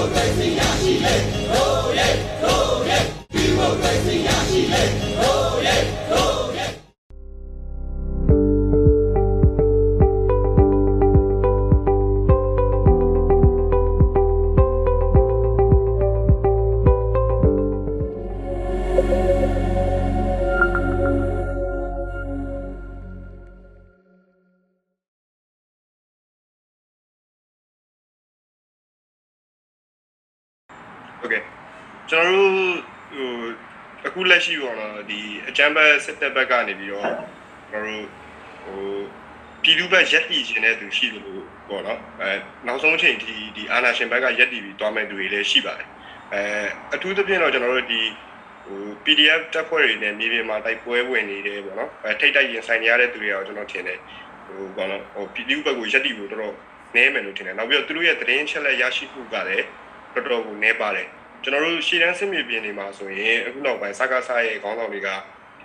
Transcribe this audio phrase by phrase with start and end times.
[0.00, 1.59] ဟုတ်ကဲ့
[32.10, 32.52] ကျွန်တော်တို့
[33.12, 33.32] ဟို
[34.06, 37.10] အခုလက်ရှိပေါ့နော်ဒီအချမ်းဘတ်စစ်တပ်ဘက်ကနေပြီးတော့
[37.70, 38.06] ကျွန်တော်တို့
[38.64, 38.98] ဟို
[39.62, 42.30] ပြည်သူဘက်ရက်တည်ခြင်းတဲ့သူရှိတယ်လို့ပေါ့နော်အဲ
[42.66, 45.88] နောက်ဆုံးအချိန်ဒီဒီအာနာရှင်ဘက်ကရက်တည်ပြီးတွားမဲ့သူတွေလည်းရှိပါတယ်
[46.32, 46.42] အဲ
[46.94, 48.02] အထူးသဖြင့်တော့ကျွန်တော်တို့ဒီ
[48.66, 53.98] ဟို PDF တက်ဖွဲ့တွေနဲ့မြေပြင်မှာတိုက်ပွဲဝင်နေတယ်ပေါ့နော်အဲထိတ်တိုက်ရင်ဆိုင်နေရတဲ့သူတွေရောကျွန်တော်ထင်တယ်
[54.46, 56.54] ဟိုပေါ့နော်ဟိုပြည်သူဘက်ကိုရက်တည်ဖို့တော်တော်
[56.94, 59.66] နည်းမယ်လို့ထင်တယ်နောက်ပြီးတော့သူတို့ရဲ့သတင်းချက်လက်ရရှိမှုကလည်း
[60.14, 61.08] တော်တော်ကိုနည်းပါတယ်
[61.42, 65.08] ကျွန်တော်တို့ရှေ့တန်းစစ်မြေပြင်တွေမှာဆိုရင်အခုနောက်ပိုင်းစကားစားရဲ့ခေါင်းဆောင်တွေက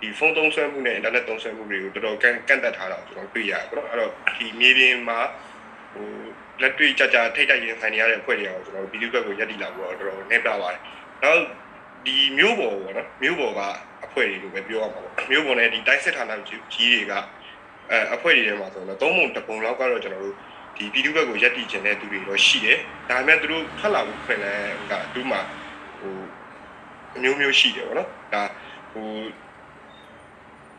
[0.00, 5.18] ဒီဖုန်းသုံးစွဲမှုနဲ့အင်တာနက်သုံးစွဲမှုတွေကိုတော်တော်ကန့်ကန့်သက်ထားတာကိုကျွန်တော်တွေ့ရတယ်ပေါ့နော်အဲ့တော့ဒီမြေပြင်မှာ
[5.92, 6.06] ဟို
[6.62, 10.80] လက်တွေ့ကြကြထိတ်တိုက်ရင်ဆိုင်နေရတဲ့အဖွဲ့တွေအောင်ကျွန်တော်တို့ဗီဒီယိုဘက်ကိုရက်တီလာဖို့တော့တော်တော်နေပြပါတယ်
[11.22, 11.42] နောက်
[12.06, 13.60] ဒီမျိုးပေါ်ပေါ့နော်မျိုးပေါ်က
[14.06, 17.12] အဖွဲ့တွေလို့ပဲပြောရမှာပေါ့မျိုးပေါ်နဲ့ဒီတိုက်စစ်ဌာနကြီးတွေက
[17.90, 20.36] အဲအဖွဲ့တွေထဲမှာဆိုတော့သုံးပုံတစ်ပုံလောက်ကတော့ကျွန်တော်တို့
[20.76, 24.54] ဒီဗီဒီယိုဘက်ကိုရက်တီကျင်တဲ့သူတွေတော့ရှိတယ်ဒါပေမဲ့သူတို့ဖတ်လာဖို့ခွင့်လဲ
[24.90, 25.65] ကသူ့မှာဟို
[27.14, 28.42] အမျိုးမျိုးရှိတယ်ဗောနော်ဒါ
[28.92, 29.08] ဟို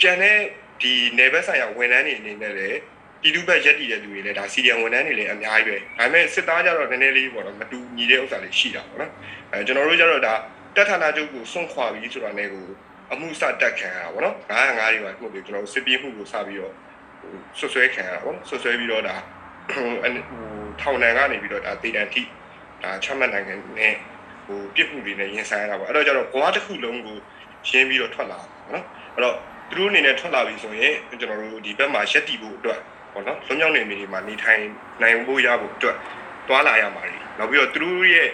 [0.02, 0.38] ကျန်တဲ့
[0.82, 2.80] ဒီနယ်ဘက်ဆိုင်ရာဝန်ထမ်းတွေအနေနဲ့လည်း
[3.22, 9.12] ပြည်သူ့ဘက်ရက်တည်တဲ့လူတွေလည်းဒါစီဒီယံဝန်ထမ်းတွေလည်းအများကြီးပဲဒါပေမဲ့စစ်သားကြတော့နည်းနည်းလေးပေါ့နော်မတူညီတဲ့ဥစ္စာတွေရှိတာဗောနော်
[9.52, 10.34] အဲကျွန်တော်တို့ကြတော့ဒါ
[10.76, 12.66] တက်ဌာနချုပ်ကိုစွန့်ခွာပြီးဆိုတာနဲ့ကို
[13.12, 16.74] အမှုစတက်ခံရတာဗောနော်905တွေပါမှုတွေကျွန်တော်တို့စစ်ပြေးမှုကိုစပြီးတော့
[17.20, 19.16] ဟိုဆွဆွဲခံရတာဗောနော်ဆွဆွဲပြီးတော့ဒါ
[19.74, 20.14] ဟိုဟို
[20.82, 22.22] ထောင်တန်းကနေပြီးတော့ဒါတေတန်ထိ
[22.84, 23.96] ဒါချမှတ်နိုင်တဲ့နဲ့
[24.48, 27.18] ဟိုပြစ်မှုတွေနဲ့ရင်ဆိုင်ရတာပေါ့အဲ့တော့ကျတော့ဘဝတစ်ခုလုံးကို
[27.70, 29.36] ရှင်းပြီးတော့ထွက်လာတာပေါ့နော်အဲ့တော့
[29.70, 32.80] သူတို့အနေနဲ့ထွက်လာပြီဆိုရင်ကျွန်တော်တို့ဒီဘက်မှာရက်တီဖို့အတွက်
[33.14, 34.64] ပေါ့နော်လွန်မြောက်နေမိတွေမှာနေထိုင်
[35.02, 35.98] နိုင်ဖို့ရဖို့အတွက်
[36.48, 38.28] တွာလာရမှာလေနောက်ပြီးတော့သူတို့ရဲ့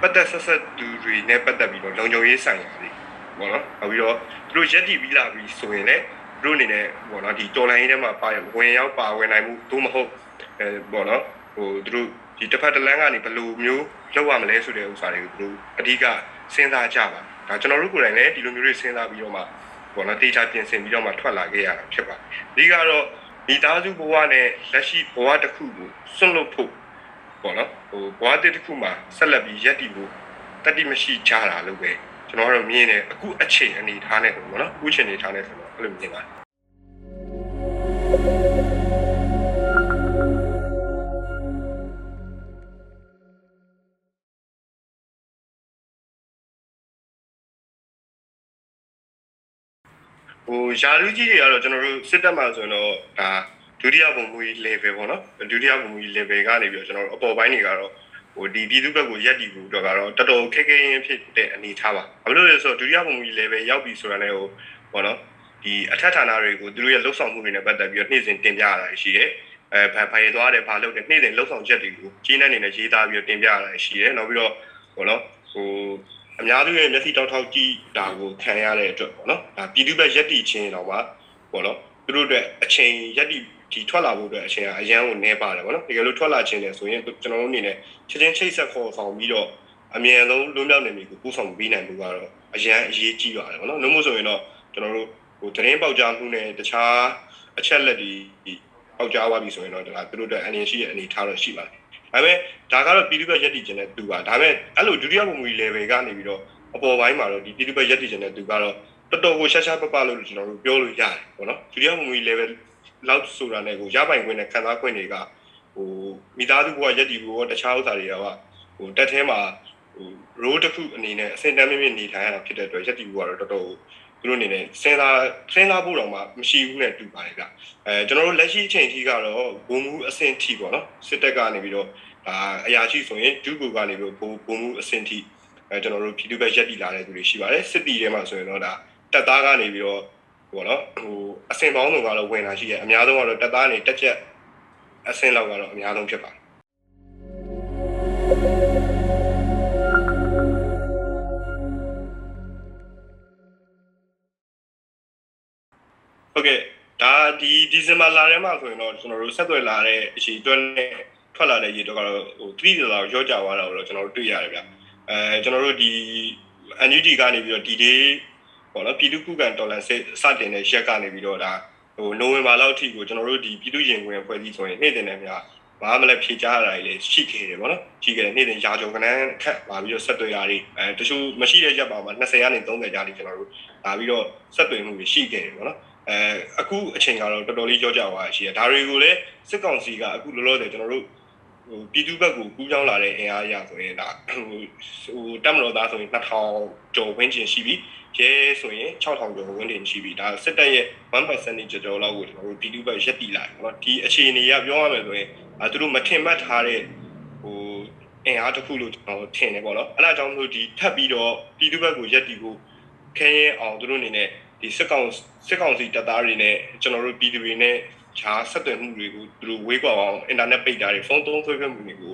[0.00, 2.88] ပတ်သက်ဆက်ဆက်သူတွေနဲ့ပတ်သက်ပြီးတော့လုံခြုံရေးဆိုင်ရာတွေ
[3.38, 4.16] ပေါ့နော်နောက်ပြီးတော့
[4.48, 6.02] သူတို့ရက်တီပြီးလာပြီဆိုရင်လည်း
[6.42, 10.08] သူတို့အနေနဲ့ပေါ့နော်ဒီတော်လိုင်းထဲမှာပါရဝင်ရောက်ပါဝင်နိုင်မှုသို့မဟုတ်
[10.60, 11.22] အဲပေါ့နော်
[11.54, 12.08] ဟိုသူတို့
[12.40, 13.84] ဒီတစ်ဖက်တစ်လမ်းကနေဘယ်လိုမျိုး
[14.14, 16.04] လောက်ရမလဲဆိုတဲ့ဥစ္စာတွေကိုသူတို့အဓိက
[16.54, 19.42] စဉ်းစားကြပါဒါကျွန်တော်တို့ကိုယ်တိုင်လည်းဒီလိုမျိုးတွေစဉ်းစားပြီးတော့မှ
[19.94, 23.04] ပေါ့နော်တေချာပြင်ဆင်ပြီးတော့မှထွက်လာခဲ့ရတာဖြစ်ပါတယ်အဓိကတော့
[23.48, 26.70] မိသားစုဘဝနဲ့လက်ရှိဘဝတစ်ခုကိုဆွန့်လွတ်ဖို့
[27.42, 30.10] ပေါ့နော်ဟိုဘဝတစ်တစ်ခုမှာဆက်လက်ပြီးရက်တည်ဖို့
[30.64, 31.90] တတိမရှိကြတာလို့ပဲ
[32.28, 36.39] ကျွန်တော်ကတော့မြင်တယ်အခုအချိန်အနေထားနဲ့ဆိုပေါ့နော်အခုအချိန်အနေထားနဲ့ဆိုတော့အဲ့လိုမြင်ပါတယ်
[50.50, 53.30] ဟိုယာလူကြီးတွေကတော့ကျွန်တော်တို့စစ်တပ်မှာဆိုရင်တော့ဒါ
[53.80, 57.92] ဒုတိယဘုံမူကြီး level ပေါ့နော်ဒုတိယဘုံမူကြီး level ကနေပြီးတော့ကျွန်တော်တို့အပေါ်ပိုင်းတွေကတော့
[58.34, 64.46] ဟိုဒီပြည်သူ့ဘက်ကိုရက်တည်ဖို့တော့ကတော့တော်တော်ခက်ခဲရင်းဖြစ်တဲ့အနေထားပါဘာလို့လဲဆိုတော့ဒုတိယဘုံမူကြီး level ရောက်ပြီဆိုတာနဲ့ဟို
[64.92, 65.18] ပေါ့နော်
[65.62, 69.28] ဒီအထက်ဌာနတွေကိုသူတို့ရဲ့လှုပ်ဆောင်မှုတွေနဲ့ပတ်သက်ပြီးတော့နှိမ့်စင်တင်ပြရတာရှိတယ်
[69.72, 74.52] အဲဘာဘာရသွားတယ်ဘာလုပ်တယ်နှိမ့်စင်လှုပ်ဆောင်ချက်တွေကိုကြီးနှက်နေနဲ့ရေးသားပြီးတော့တင်ပြရတာရှိတယ်နောက်ပြီးတော့
[74.94, 75.22] ပေါ့နော်
[75.52, 75.68] ဟို
[76.40, 80.98] အများစုရဲ့မျက်စိတောက်ထောက်ကြည့်တာကိုခံရတဲ့အတွက်ပေါ့နော်ဒါပြည်သူ့ဘက်ရက်တီချင်းတော့ပါ
[81.52, 83.38] ပေါ့နော်သူတို့အတွက်အချိန်ရက်တီ
[83.72, 87.76] ဒီထွက်လာဖို့အတွက်အချိန်ကအရန်ကိုနေပါတယ်ပေါ့နော်တကယ်လို့ထွက်လာခြင်းတယ်ဆိုရင်ကျွန်တော်တို့အနေနဲ့
[88.10, 89.48] ချက်ချင်းချိတ်ဆက်ခေါ်ဆောင်ပြီးတော့
[89.96, 94.40] အမြန်ဆုံးလွတ်မြောက်နေပြီကိုပို့ဆောင်ပေးနိုင်ဖို့ကတော့အရန်အရေးကြီးပါတယ်ပေါ့နော်နှုတ်မို့ဆိုရင်တော့
[94.74, 95.08] ကျွန်တော်တို့
[95.40, 96.96] ဟိုသတင်းပေါက်ကြားမှုနဲ့တခြား
[97.58, 98.12] အချက်လက်တွေ
[98.98, 101.80] ပေါက်ကြားသွားပြီဆိုရင်တော့ဒါသူတို့အတွက်အန်ရရှိရဲ့အနေထားတော့ရှိပါတယ်
[102.12, 102.36] ဒါပေမဲ့
[102.72, 106.40] ဒါကတော့ပြည်သူ့ဘက်ရက်တီခြင်းတဲ့သူပါဒါပေမဲ့အဲ့လိုဒုတိယဘုံမူကြီး level ကနေပြီးတော့
[106.74, 108.74] အပေါ်ပိုင်းမှာတော့ဒီပြည်သူ့ဘက်ရက်တီခြင်းတဲ့သူကတော့
[109.10, 112.50] တော်တော်ကိုရှာရှာပပလို့ကျွန်တော်တို့ပြောလို့ရတယ်ပေါ့နော်ဒုတိယဘုံမူကြီး level
[113.08, 115.14] လောက်ဆိုတာနဲ့ကိုရပိုင်ခွင့်နဲ့ခံစားခွင့်တွေက
[115.74, 115.88] ဟို
[116.38, 118.14] မိသားစုဘဝရက်တီဘဝတခြားဥစ္စာတွေက
[118.76, 119.38] ဟိုတက်ထဲမှာ
[119.94, 120.08] ဟို
[120.42, 123.66] role တစ်ခုအနေနဲ့အစင်တမ်းမြင့်မြင့်နေထိုင်ရတာဖြစ်တဲ့အတွက်ရက်တီဘဝတော့တော်တော်
[124.20, 125.18] သူတို့အနေနဲ့စဉ်းစား
[125.54, 127.44] စဉ်းစားဖို့တော့မှမရှိဘူးနဲ့တူပါတယ်ဗျ
[127.86, 131.86] အဲကျွန်တော်တို့လက်ရှိအချိန်ကြီးကတော့ဘုံမူအဆင့်ထိပေါ့နော်စစ်တပ်ကနေပြီးတော့
[132.26, 132.36] ဒါ
[132.66, 135.18] အရာရှိဆိုရင်ဒုကူကနေပြီးဘုံဘုံမူအဆင့်ထိ
[135.70, 138.72] အဲကျွန်တော်တို့ပြည်သူ့ဘက်ရက်တီလာတဲ့သူတွေရှိပါတယ်စစ်တီထဲမှာဆိုရင်တော့ဒါ
[139.12, 140.02] တက်သားကနေပြီးတော့
[140.52, 141.16] ပေါ့နော်ဟို
[141.50, 144.16] အဆင့်ပေါင်းစုံကတော့ဝင်လာရှိရအများဆုံးကတော့တက်သားနေတက်ချက်
[145.08, 146.40] အဆင့်လောက်ကတော့အများဆုံးဖြစ်ပါတယ်
[156.34, 156.58] ဟုတ်ကဲ့
[157.02, 160.92] ဒါဒီဒီဇင်ဘာလထဲမှာဆိုရင်တော့ကျွန်တော်တို့ဆက်သွယ်လာတဲ့အချိန်အတွက်နဲ့
[161.40, 164.58] ထွက်လာတဲ့ရေတော့ကတော့ဟို3ဒေါ်လာရော့ကျသွားတာကိုတော့ကျွန်တော်တို့တွေ့ရတယ်ဗျ
[165.10, 165.90] အဲကျွန်တော်တို့ဒီ
[166.88, 168.00] NUG ကနေပြီးတော့ဒီ day
[168.72, 169.90] ပေါ့နော်ပြည်သူ့ခုခံဒေါ်လာစ
[170.22, 171.52] စတင်တဲ့ရက်ကနေပြီးတော့ဒါ
[171.96, 175.42] ဟိုနိုဝင်ဘာလောက်ထိကိုကျွန်တော်တို့ဒီပြည်သူ့ရင်ဝင်ဖွဲ့စည်းဆိုရင်နေ့တင်နဲ့များ
[175.82, 183.50] ဘာမှလည်းဖြေချရတာတွေလည်းရှိခဲ့တယ်ပေါ့နော်ရှိခဲ့တယ်နေ့တင်ရာကျော်ကနန်းခက်ပါပြီးတော့ဆက်သွယ်ရာတွေအဲတချို့မရှိတဲ့ရက်ပါမှာ20ကနေ30ကြာတိကျွန်တော်တို့
[183.84, 184.24] လာပြီးတော့
[184.56, 185.78] ဆက်သွယ်မှုတွေရှိခဲ့တယ်ပေါ့နော်
[186.08, 186.16] အဲ
[186.60, 189.18] အခုအချိန်ကတော့တော်တော်လေးကြောကြသွားရှိတယ်ဒါတွေကိုလည်း
[189.50, 191.04] စစ်ကောင်စီကအခုလောလောဆယ်ကျွန်တော်တို့
[191.69, 197.75] ဟိုပြည်သူဘက်ကိုကူးကြောင်းလာတဲ့အင်အားအရဆိုရင်ဒါဟိုဟိုတက်မတော်သားဆိုရင်2000ကျော်ဝန်းကျင်ရှိပြီ
[198.19, 198.29] ရဲ
[198.61, 205.27] ဆိုရင်6000ကျော်ဝန်းကျင်ရှိပြီဒါစစ်တပ်ရဲ့1%ကျော်ကျော်လောက်ကိုကျွန်တော်တို့ပြည်သူဘက်ရက်တီလာတယ်เนาะဒီအခြေအနေကပြောရမယ်ဆိုရင်
[205.61, 206.81] အဲသူတို့မထင်မှတ်ထားတဲ့
[207.41, 207.57] ဟို
[208.25, 212.53] အင်အားတစ်ခုလို့ကျွန်တော်ထင်တယ်ပေါ့နော်အဲဒါကြောင့်မလို့ဒီထပ်ပြီးတော့ပြည်သူဘက်ကိုရက်တီကို
[213.17, 214.27] ခဲရဲအောင်သူတို့အနေနဲ့
[214.61, 215.05] ဒီစစ်ကောင်
[215.47, 217.75] စစ်ကောင်စီတပ်သားတွေနဲ့ကျွန်တော်တို့ပြည်သူတွေနဲ့
[218.20, 222.12] ခြားဆက်သွယ်မှုတွေကိုသူတို့ဝေးကွာအောင်အင်တာနက်ပိတ်တာတွေဖုန်းသုံးဆွဲဖက်မှုတွေကို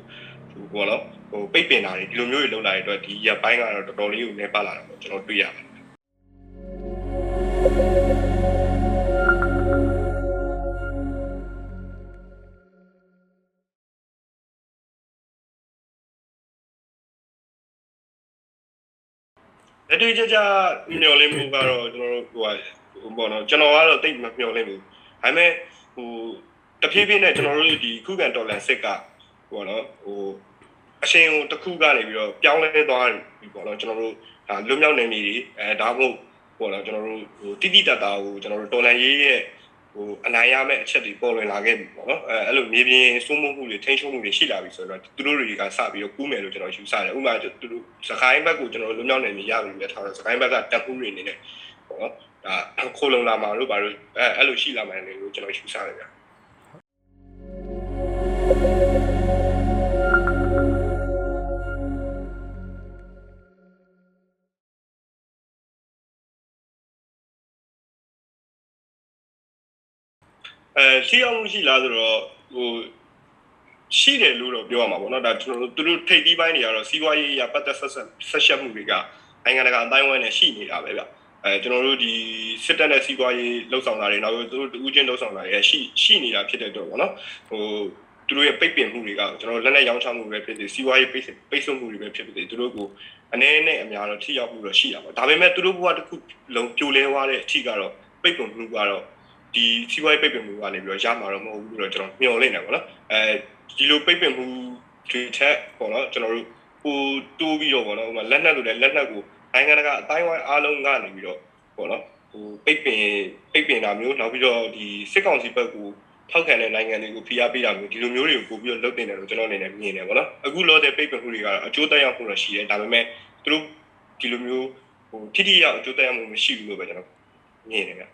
[0.52, 5.66] ဟိုပေါ့နော်ဟိုပိတ်ပင်တာတွေဒီလိုမျိုးတွေလုပ်လာတဲ့အတွက်ဒီရက်ပိုင်းကတော့တော်တော်လေးကိုနေပါလာတာပေါ့ကျွန်တော်တွေ့ရတယ်
[19.88, 20.36] လက်တွေ့ကြကြ
[21.00, 22.52] မျောလင်းမှုကတော့ကျွန်တော်တို့ဟိုဟာ
[23.00, 24.84] ဟိုပေါ့နော်ကျွန်တော်ကတော့တိတ်မမျောလင်းဘူးဒါ
[25.22, 25.50] ပေမဲ့
[25.96, 26.10] ဟို
[26.82, 28.86] တဖြည်းဖြည်းနဲ့ကျွန်တော်တို့ဒီခုခံတော်လန်စစ်က
[29.50, 30.20] ဟိုနော်ဟို
[31.04, 33.06] အရှင်ဟိုတစ်ခုကနေပြီးတော့ပြောင်းလဲသွား
[33.40, 34.14] ပြီပေါ့နော်ကျွန်တော်တို့
[34.48, 35.22] ဒါလွတ်မြောက်နေပြီ
[35.58, 36.16] အဲဒါမှမဟုတ်
[36.58, 39.40] ပေါ့နော်ကျွန်တော်တို့ဟိုတိတိတတ်တာကိုကျွန်တော်တို့တော်လန်ရေးရဲ့
[39.92, 51.34] ဟိုအနိုင်ရမယ့်အချက်တွေပေါ်လွင်လာခဲ့ပြီပေါ့နော်အဲအဲ့လိုမြေပြင်စိုးမိုးမှုတွေထိန်းချုပ်မှုတွေရှိလာပြီဆိုတော့သူတို့တွေကစပြီးတော့ကူးမယ်လို့ကျွန်တော်ယူဆတယ်ဥပမာသူတို့စကိုင်းဘက်ကိုကျွန်တော်လွတ်မြောက်နေပြီရပြီပဲထားတော့စကိုင်းဘက်ကတပ်မှုတွေနေနေ
[51.88, 52.12] ပေါ့နော်
[52.46, 52.56] ဒါ
[52.98, 56.08] ခိုးလုံလာမှာလို့ဘာလို့အဲအဲ့လိုရှိလာမယ်လို့ကျွန်တော်ယူဆတယ်ဗျာ
[70.78, 72.18] အဲရှိအောင်မှုရှိလားဆိုတော့
[72.54, 72.68] ဟို
[73.98, 78.92] ရှိတယ်လို့တော့ပြောရမှာပေါ့နော်ဒါကျွန်တော်တို့သူတို့ထိပ်တီးပိုင်းတွေကတော့စီးပွားရေးအရပတ်သက်ဆက်ဆက်ဆက်ရှက်မှုတွေက
[79.44, 81.02] နိုင်ငံတကာအတိုင်းအဝိုင်းနဲ့ရှိနေတာပဲဗျ
[81.46, 82.12] အဲကျွန်တော်တို့ဒီ
[82.64, 87.12] စစ်တပ်နဲ့စီးပွားရေးလှုပ်ဆောင်တာတွေနောက်သူတို့တူးချင်းလှုပ်ဆောင်တာတွေရှိရှိနေတာဖြစ်တဲ့တော့ပေါ့နော်
[87.48, 87.62] ဟို
[88.28, 92.86] သူတို့ရဲ့ပိတ်ပင်မှုတွေကကျွန်တော်လက်နဲ့ရောင်းချမှုပဲဖြစ်ဖြစ်စီးပွားရေးပိတ်ပိတ်ဆို့မှုတွေပဲဖြစ်ဖြစ်သူတို့ကို
[93.34, 96.14] အနေနဲ့အများတော့ထိရောက်မှုတော့ရှိတာပေါ့ဒါပေမဲ့သူတို့ဘဝတစ်ခု
[96.54, 99.02] လုံးပြိုလဲသွားတဲ့အထိကတော့ပိတ်ပင်မှုကတော့
[99.54, 103.20] ဒီစီးပွားရေးပိတ်ပင်မှုကနေပြီးတော့ရမှာတော့မဟုတ်ဘူးလို့တော့ကျွန်တော်မျှော်လင့်နေပါတော့အဲ
[103.76, 104.46] ဒီလိုပိတ်ပင်မှု
[105.10, 106.46] တွေထက်ပေါ့နော်ကျွန်တော်တို့
[106.82, 106.98] ဟို
[107.40, 109.22] တိုးပြီးတော့ပေါ့နော်ဟိုမှာလက်နက်လိုတဲ့လက်နက်ကို
[109.56, 111.38] နိုင်ငံတကာအတိုင်းဝိုင်းအားလုံးကနေပြီးတော့
[111.76, 113.02] ပေါ့နော်ဟိုပိတ်ပင်
[113.52, 115.86] ပိတ်ပင်တာမျိုးနောက်ပြီးတော့ဒီစစ်ကောင်စီဘက်ကို
[116.30, 123.04] ထောက်ခံတဲ့နိုင်ငံတွေကိုဖိအားပေးတာမျိုးဒီလိုမျိုးတွေကိုပို့ပြီးတော့လုပ်တင်တယ်လို့ကျွန်တော်အနေနဲ့မြင်တယ်ပေါ့နော်အခုလောတဲ့ပိတ်ပင်မှုတွေကတော့အကျိုးသက်ရောက်မှုတော့ရှိတယ်ဒါပေမဲ့
[123.44, 123.62] သူတို့
[124.20, 124.68] ဒီလိုမျိုး
[125.10, 127.08] ဟိုထိထိရောက်အကျိုးသက်ရောက်မှုမရှိဘူးလို့ပဲကျွန်တော်
[127.70, 128.04] မြင်တယ်ဗျ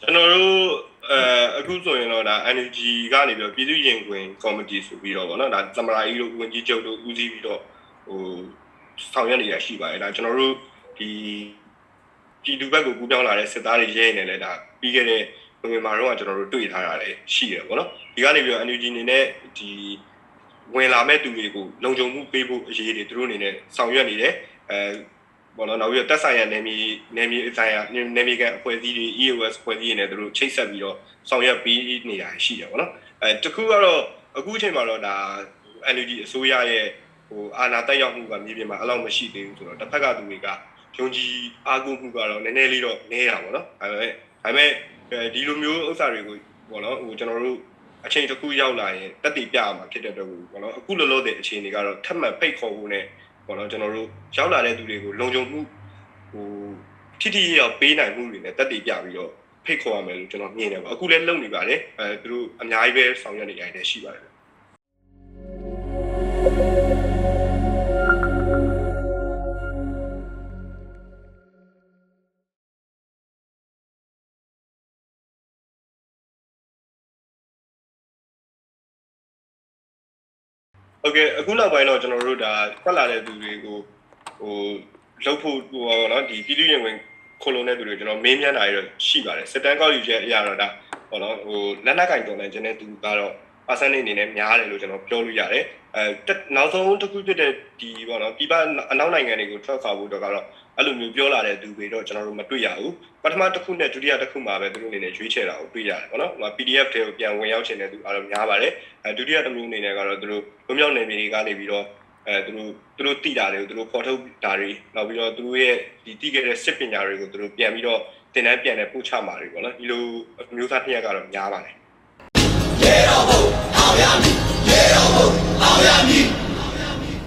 [0.00, 0.54] ကျွန်တော်တို့
[1.10, 1.20] အဲ
[1.58, 7.60] အခုဆိုရင်တော့ဒါ energy ကနေပြီးတော့ပြည်သူ့ရင်ခွင်ကော်မတီဆိုပြီးတော့ဗောနော်ဒါသမရာကြီးတို့ဝန်ကြီးချုပ်တို့ဦးစီးပြီးတော့
[8.06, 8.20] ဟို
[9.12, 10.54] ဆောင်ရွက်နေတာရှိပါတယ်ဒါကျွန်တော်တို့
[10.98, 11.08] ဒီ
[12.42, 15.22] ပြည်သူဘက်ကိုကူးပြောင်းလာတဲ့စစ်သားတွေရဲနေလဲဒါပြီးခဲ့တဲ့
[15.70, 19.24] ဝင်မာတော့ကျွန်တော်တို့တွေ့ထားရတယ်ရှိတယ်ဗောနော်ဒီကနေပြီးတော့ energy အနေနဲ့
[19.58, 19.70] ဒီ
[20.74, 24.32] ဝင်လာမဲ့သူတွေကိုလုံခြုံမှုပေးဖို့အရေးတွေသူတို့အနေနဲ့ဆောင်ရွက်နေတယ်
[24.70, 24.78] အဲ
[25.56, 26.76] ဘောနော်နောက်ပြီးတော့တက်ဆိုင်ရနယ်မြေ
[27.16, 27.76] နယ်မြေအဆိုင်ရ
[28.16, 30.96] နယ်မြေကန်အဖွဲ့အစည်းတွေ EOS အဖွဲ့အစည်းတွေနဲ့သူတို့ချိတ်ဆက်ပြီးတော့
[31.28, 32.90] ဆောင်ရွက်ပြီးနေတာရှိတယ်ဗောနော်
[33.22, 34.00] အဲတခုကတော့
[34.38, 35.14] အခုအချိန်မှာတော့ဒါ
[35.94, 36.86] NUG အစိုးရရဲ့
[37.28, 40.48] ဟိုအာဏာတက်ရောက်မှုကမြေပြင်မှာအလောက်မရှိသေးဘူးဆိုတော့တစ်ဖက်ကသူတွေက
[40.98, 41.32] ယုံကြည်
[41.66, 44.10] အားကိုးမှုကတော့နည်းနည်းလေးတော့နည်းတာဗောနော်ဒါပေမဲ့
[44.42, 44.70] ဒါပေမဲ့
[45.34, 46.36] ဒီလိုမျိုးဥစ္စာတွေကို
[46.70, 47.58] ဗောနော်ဟိုကျွန်တော်တို့
[48.06, 53.00] အချိန်တစ်ခုရောက်လာရင်တက်တည်ပြရမှာဖြစ်တဲ့အတွက်ကိုဘောနော်အခုလောလောဆယ်အချိန်တွေကတော့ထပ်မံဖိတ်ခေါ်ဖို့ ਨੇ
[53.50, 55.60] ဘောနော်ကျွန်တော်တို့ရောက်လာတဲ့သူတွေကိုလုံခြုံမှု
[56.32, 56.46] ဟို
[57.20, 59.30] ထိထိရောက်ပေးနိုင်မှုတွေ ਨੇ တက်တည်ပြပြီးတော့
[59.64, 64.24] ဖိတ်ခေါ်ရမယ်လို့ကျွန်တော်မြင်တယ်ပါအခုလည်းလုပ်နေပါတယ်အဲသူတို့အများကြီးပဲဆောင်ရွက်နေကြတယ်ရှိပါတယ်
[81.02, 82.52] ဟုတ်ကဲ့အခုနောက်ပိုင်းတော့ကျွန်တော်တို့ဒါ
[82.82, 83.78] ထွက်လာတဲ့သူတွေကို
[84.40, 84.56] ဟို
[85.24, 86.96] လောက်ဖို့ဟိုပါတော့ဒီပြည်သူရင်ဝင်
[87.42, 90.68] ခိုလုံတဲ့သူတွေကျွန်တော်မေးမြန်းတာတွေတော့ရှိပါတယ်စစ်တမ်းကောက်ယူချက်အရာတော့ဒါ
[91.10, 93.32] ဟောတော့ဟိုလက်နက်ကင်တော်လည်းကျွန်တဲ့သူကတော့
[93.66, 95.64] percent အနေနဲ့များတယ်လို့ကျွန်တော်ပြောလို့ရတယ်
[95.96, 98.52] အဲတက်နောက်ဆုံးတစ်ခုဖြစ်တဲ့ဒီပေါ့နော်ဒီပ
[98.92, 102.92] အနောက်နိုင်ငံတွေကိုထွက်ခွာဖို့တော့ကတော့အဲ့လိုမျိုးပြောလာတဲ့သူတွေတော့ကျွန်တော်တို့မတွေ့ရဘူး
[103.22, 108.72] ပထမတစ်ခုနဲ့ဒုတိယတစ်ခုမှာပဲသူတို့အနေနဲ့ရွေးချယ်တာကိုတွေ့ရတယ်ပေါ့နော်ဟို PDF တွေကိုပြန်ဝင်ရောက်ချင်တဲ့သူအားလုံးများပါတယ်
[109.04, 111.84] အဲဒုတိယတစ်မျိုးအနေနဲ့ကတော့သူတို့လွမြောက်နေပြည်ကနေပြီးတော့
[112.28, 118.00] အဲသူတို့သူတို့တည်တာတွေကိုသူတို့ဖော်ထုတ်တာတွေနောက်ပြီးတော့သူတို့ရဲ့ဒီတည်ခဲ့တဲ့စစ်ပညာတွေကိုသူတို့ပြန်ပြီးတော့
[118.34, 120.04] သင်တန်းပြန်တဲ့ပို့ချမှာတွေပေါ့နော်ဒီလို
[120.56, 121.74] မျိုးသားတစ်ရက်ကတော့များပါတယ်
[122.82, 123.40] ရေတော်ဘုံ
[123.76, 124.39] အောင်ရမည်
[125.80, 126.49] Miami.